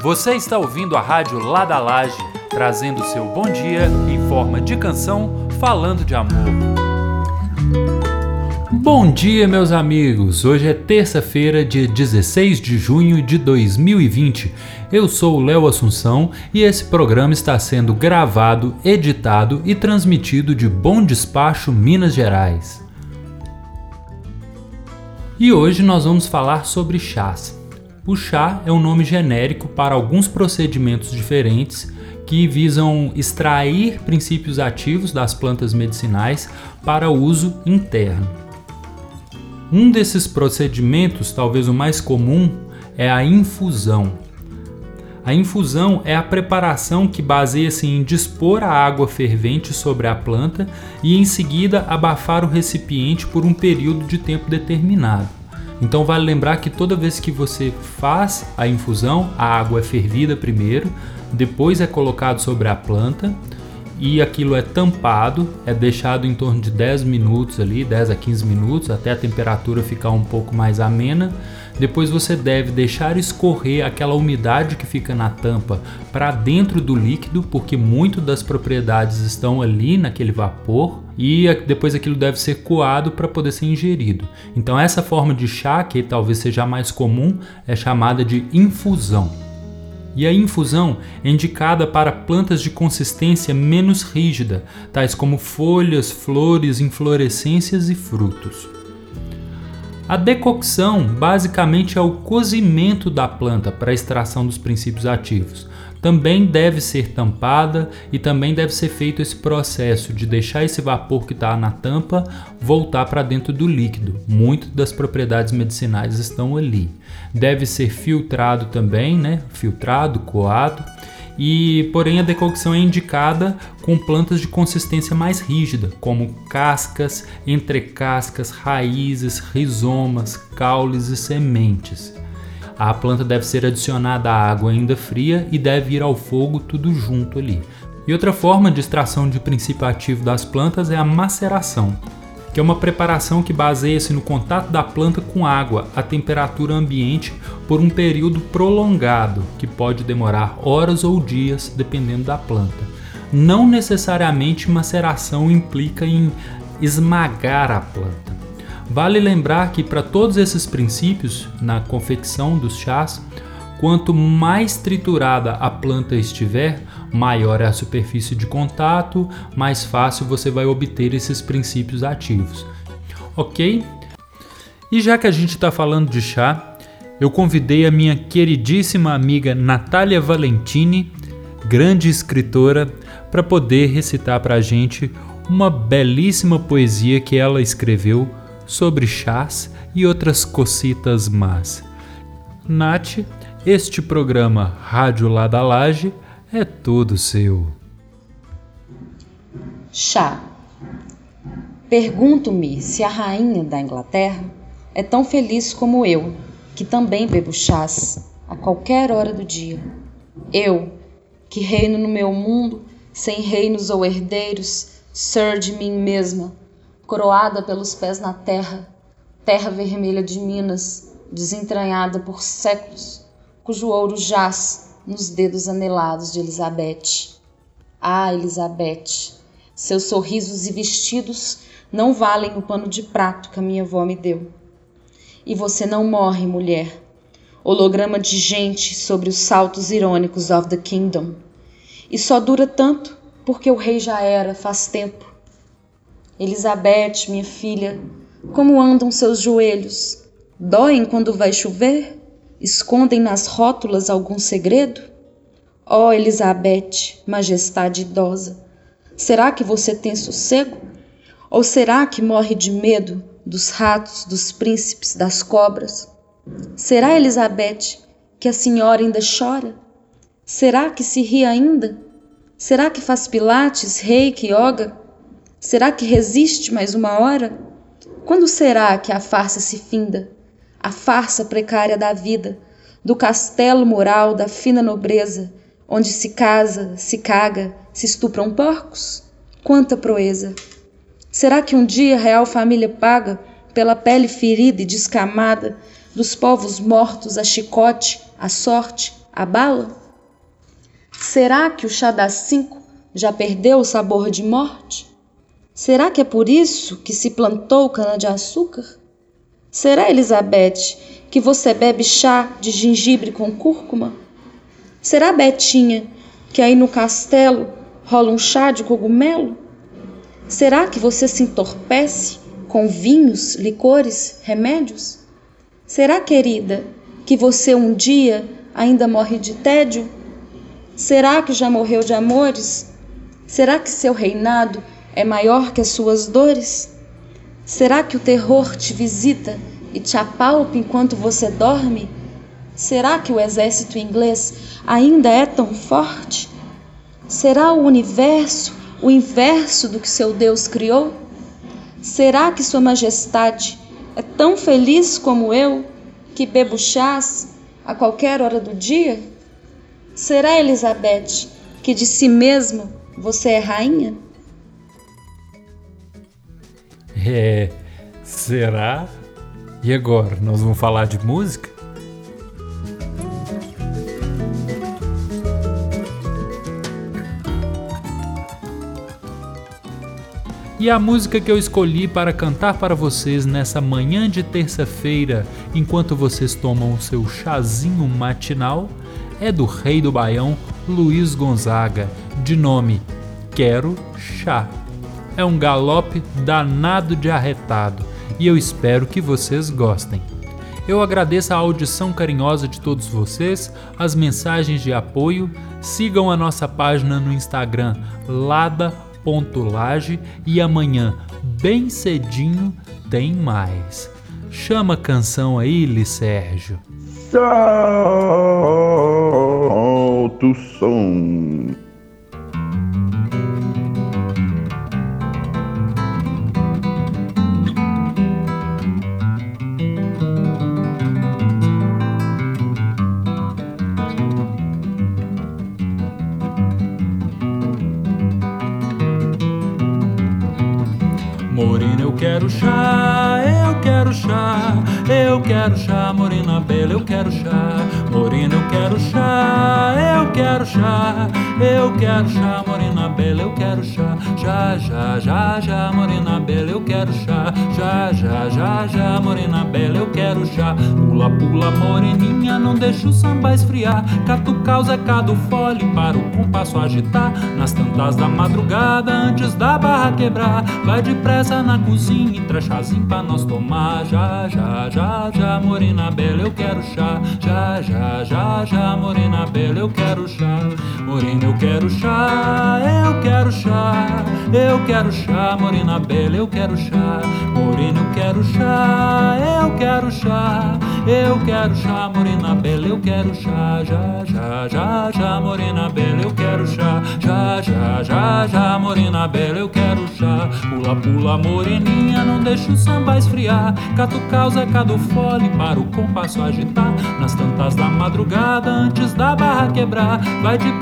[0.00, 2.16] Você está ouvindo a rádio Lá da Laje,
[2.48, 6.46] trazendo seu bom dia em forma de canção, falando de amor.
[8.70, 10.44] Bom dia, meus amigos!
[10.44, 14.54] Hoje é terça-feira, dia 16 de junho de 2020.
[14.92, 20.68] Eu sou o Léo Assunção e esse programa está sendo gravado, editado e transmitido de
[20.68, 22.86] Bom Despacho, Minas Gerais.
[25.40, 27.57] E hoje nós vamos falar sobre chás.
[28.08, 31.92] O chá é um nome genérico para alguns procedimentos diferentes
[32.24, 36.48] que visam extrair princípios ativos das plantas medicinais
[36.82, 38.26] para uso interno.
[39.70, 42.50] Um desses procedimentos, talvez o mais comum,
[42.96, 44.14] é a infusão.
[45.22, 50.66] A infusão é a preparação que baseia-se em dispor a água fervente sobre a planta
[51.02, 55.37] e em seguida abafar o recipiente por um período de tempo determinado.
[55.80, 60.36] Então vale lembrar que toda vez que você faz a infusão, a água é fervida
[60.36, 60.92] primeiro,
[61.32, 63.34] depois é colocado sobre a planta
[63.98, 68.46] e aquilo é tampado, é deixado em torno de 10 minutos ali, 10 a 15
[68.46, 71.32] minutos, até a temperatura ficar um pouco mais amena.
[71.78, 75.80] Depois você deve deixar escorrer aquela umidade que fica na tampa
[76.12, 82.16] para dentro do líquido, porque muito das propriedades estão ali naquele vapor e depois aquilo
[82.16, 84.26] deve ser coado para poder ser ingerido.
[84.56, 89.47] Então essa forma de chá, que talvez seja a mais comum, é chamada de infusão.
[90.16, 96.80] E a infusão é indicada para plantas de consistência menos rígida, tais como folhas, flores,
[96.80, 98.68] inflorescências e frutos.
[100.08, 105.68] A decocção basicamente é o cozimento da planta para a extração dos princípios ativos.
[106.00, 111.26] Também deve ser tampada e também deve ser feito esse processo de deixar esse vapor
[111.26, 112.24] que está na tampa
[112.60, 114.20] voltar para dentro do líquido.
[114.26, 116.90] Muitas das propriedades medicinais estão ali.
[117.34, 119.42] Deve ser filtrado também, né?
[119.50, 120.84] Filtrado, coado
[121.38, 128.50] e porém a decocção é indicada com plantas de consistência mais rígida, como cascas, entrecascas,
[128.50, 132.12] raízes, rizomas, caules e sementes.
[132.78, 136.94] A planta deve ser adicionada à água ainda fria e deve ir ao fogo tudo
[136.94, 137.60] junto ali.
[138.06, 141.96] E outra forma de extração de princípio ativo das plantas é a maceração
[142.58, 147.32] que é uma preparação que baseia-se no contato da planta com água a temperatura ambiente
[147.68, 152.74] por um período prolongado, que pode demorar horas ou dias, dependendo da planta.
[153.32, 156.32] Não necessariamente maceração implica em
[156.80, 158.37] esmagar a planta.
[158.90, 163.22] Vale lembrar que para todos esses princípios na confecção dos chás,
[163.78, 166.82] quanto mais triturada a planta estiver,
[167.12, 172.64] maior é a superfície de contato, mais fácil você vai obter esses princípios ativos.
[173.36, 173.84] Ok?
[174.90, 176.76] E já que a gente está falando de chá,
[177.20, 181.12] eu convidei a minha queridíssima amiga Natália Valentini,
[181.66, 182.86] grande escritora,
[183.30, 185.10] para poder recitar para a gente
[185.48, 188.28] uma belíssima poesia que ela escreveu
[188.68, 191.82] sobre chás e outras cocitas más.
[192.68, 193.24] Nath,
[193.66, 196.12] este programa Rádio Lá da Laje
[196.52, 197.66] é todo seu.
[199.90, 200.40] Chá.
[201.88, 204.44] Pergunto-me se a rainha da Inglaterra
[204.94, 206.34] é tão feliz como eu,
[206.76, 209.80] que também bebo chás a qualquer hora do dia.
[210.52, 210.92] Eu,
[211.48, 212.82] que reino no meu mundo,
[213.14, 216.52] sem reinos ou herdeiros, ser de mim mesma,
[217.08, 218.86] coroada pelos pés na terra,
[219.42, 223.24] terra vermelha de Minas, desentranhada por séculos,
[223.64, 227.30] cujo ouro jaz nos dedos anelados de Elizabeth.
[227.98, 229.40] Ah, Elizabeth,
[229.74, 231.60] seus sorrisos e vestidos
[231.90, 234.52] não valem o pano de prato que a minha avó me deu.
[235.46, 237.02] E você não morre, mulher.
[237.64, 241.36] Holograma de gente sobre os saltos irônicos of the kingdom.
[242.10, 245.37] E só dura tanto porque o rei já era faz tempo.
[246.38, 248.00] Elizabeth, minha filha,
[248.52, 250.22] como andam seus joelhos?
[250.58, 252.16] Doem quando vai chover?
[252.60, 255.00] Escondem nas rótulas algum segredo?
[255.84, 258.64] Ó oh, Elizabeth, majestade idosa,
[259.16, 260.76] será que você tem sossego?
[261.50, 266.08] Ou será que morre de medo dos ratos, dos príncipes, das cobras?
[266.76, 267.98] Será, Elizabeth,
[268.38, 269.74] que a senhora ainda chora?
[270.44, 271.98] Será que se ri ainda?
[272.56, 275.07] Será que faz pilates, reiki, yoga?
[275.60, 277.58] Será que resiste mais uma hora?
[278.24, 280.38] Quando será que a farsa se finda?
[280.80, 282.58] a farsa precária da vida,
[283.04, 285.52] do castelo moral da fina nobreza,
[285.88, 289.24] onde se casa, se caga, se estupram porcos?
[289.64, 290.54] Quanta proeza!
[291.30, 293.38] Será que um dia a real família paga
[293.74, 295.76] pela pele ferida e descamada
[296.14, 299.96] dos povos mortos a chicote, a sorte, a bala?
[301.12, 302.80] Será que o chá das cinco
[303.14, 305.06] já perdeu o sabor de morte?
[305.78, 308.84] Será que é por isso que se plantou cana-de-açúcar?
[309.70, 310.98] Será, Elizabeth,
[311.30, 314.12] que você bebe chá de gengibre com cúrcuma?
[315.00, 316.04] Será, Betinha,
[316.52, 317.72] que aí no castelo
[318.04, 319.56] rola um chá de cogumelo?
[320.48, 325.20] Será que você se entorpece com vinhos, licores, remédios?
[325.86, 326.82] Será, querida,
[327.24, 328.44] que você um dia
[328.74, 330.10] ainda morre de tédio?
[330.96, 332.94] Será que já morreu de amores?
[333.46, 334.82] Será que seu reinado
[335.14, 336.94] é maior que as suas dores?
[337.64, 339.58] Será que o terror te visita
[339.92, 342.08] e te apalpa enquanto você dorme?
[342.74, 346.48] Será que o exército inglês ainda é tão forte?
[347.26, 351.12] Será o universo o inverso do que seu Deus criou?
[352.02, 353.78] Será que Sua Majestade
[354.16, 355.84] é tão feliz como eu,
[356.34, 357.48] que bebo chás
[357.84, 359.20] a qualquer hora do dia?
[360.14, 361.48] Será, Elizabeth,
[361.82, 364.14] que de si mesma você é rainha?
[367.24, 367.70] É,
[368.22, 369.06] será?
[369.82, 371.68] E agora, nós vamos falar de música?
[380.80, 385.44] E a música que eu escolhi para cantar para vocês nessa manhã de terça-feira,
[385.74, 388.88] enquanto vocês tomam o seu chazinho matinal,
[389.40, 390.56] é do rei do Baião,
[390.88, 392.08] Luiz Gonzaga,
[392.44, 393.02] de nome
[393.50, 394.68] Quero Chá.
[395.38, 398.04] É um galope danado de arretado
[398.40, 400.20] e eu espero que vocês gostem.
[400.88, 405.48] Eu agradeço a audição carinhosa de todos vocês, as mensagens de apoio.
[405.80, 407.94] Sigam a nossa página no Instagram,
[408.26, 408.92] Lada
[409.70, 411.14] Laje e amanhã,
[411.62, 412.74] bem cedinho,
[413.08, 414.10] tem mais.
[414.50, 416.80] Chama a canção aí, Li Sérgio.
[417.30, 417.46] Solta
[420.46, 421.57] o som.
[442.38, 444.74] Quero chá, eu quero chá,
[445.08, 447.78] eu quero chá, morena bela, eu quero chá,
[448.12, 451.28] morena, eu quero chá, eu quero chá,
[451.60, 456.80] eu quero chá, morena bela, eu quero chá, já, já, já, já, morena bela, eu
[456.80, 462.74] quero chá, já, já, já, já, morena bela, eu quero chá, pula, pula, moreninha, não
[462.74, 468.16] deixa o samba esfriar, catucar o zeca do fole para o compasso agitar, nas tantas
[468.16, 473.44] da madrugada, antes da barra quebrar, vai depressa na cozinha e traz chazinho pra nós
[473.44, 479.46] tomar, já, já, já, já, morena bela, eu quero chá, já, já, já, já, morena
[479.46, 480.60] bela, eu quero chá,
[481.06, 487.20] morena, eu quero chá, eu quero chá, eu quero chá, morena bela, eu quero chá,
[487.54, 493.82] morena, eu quero chá, eu quero chá, eu quero chá, morena bela, eu quero chá,
[493.84, 499.58] já, já, já, já, morena bela, eu quero chá, já, já, já, já, morena bela,
[499.58, 504.98] eu quero chá, pula, pula, moreninha, não deixa o samba esfriar, catucar o zeca do
[504.98, 510.72] fole para o compasso agitar, nas tantas da madrugada, antes da barra quebrar, vai de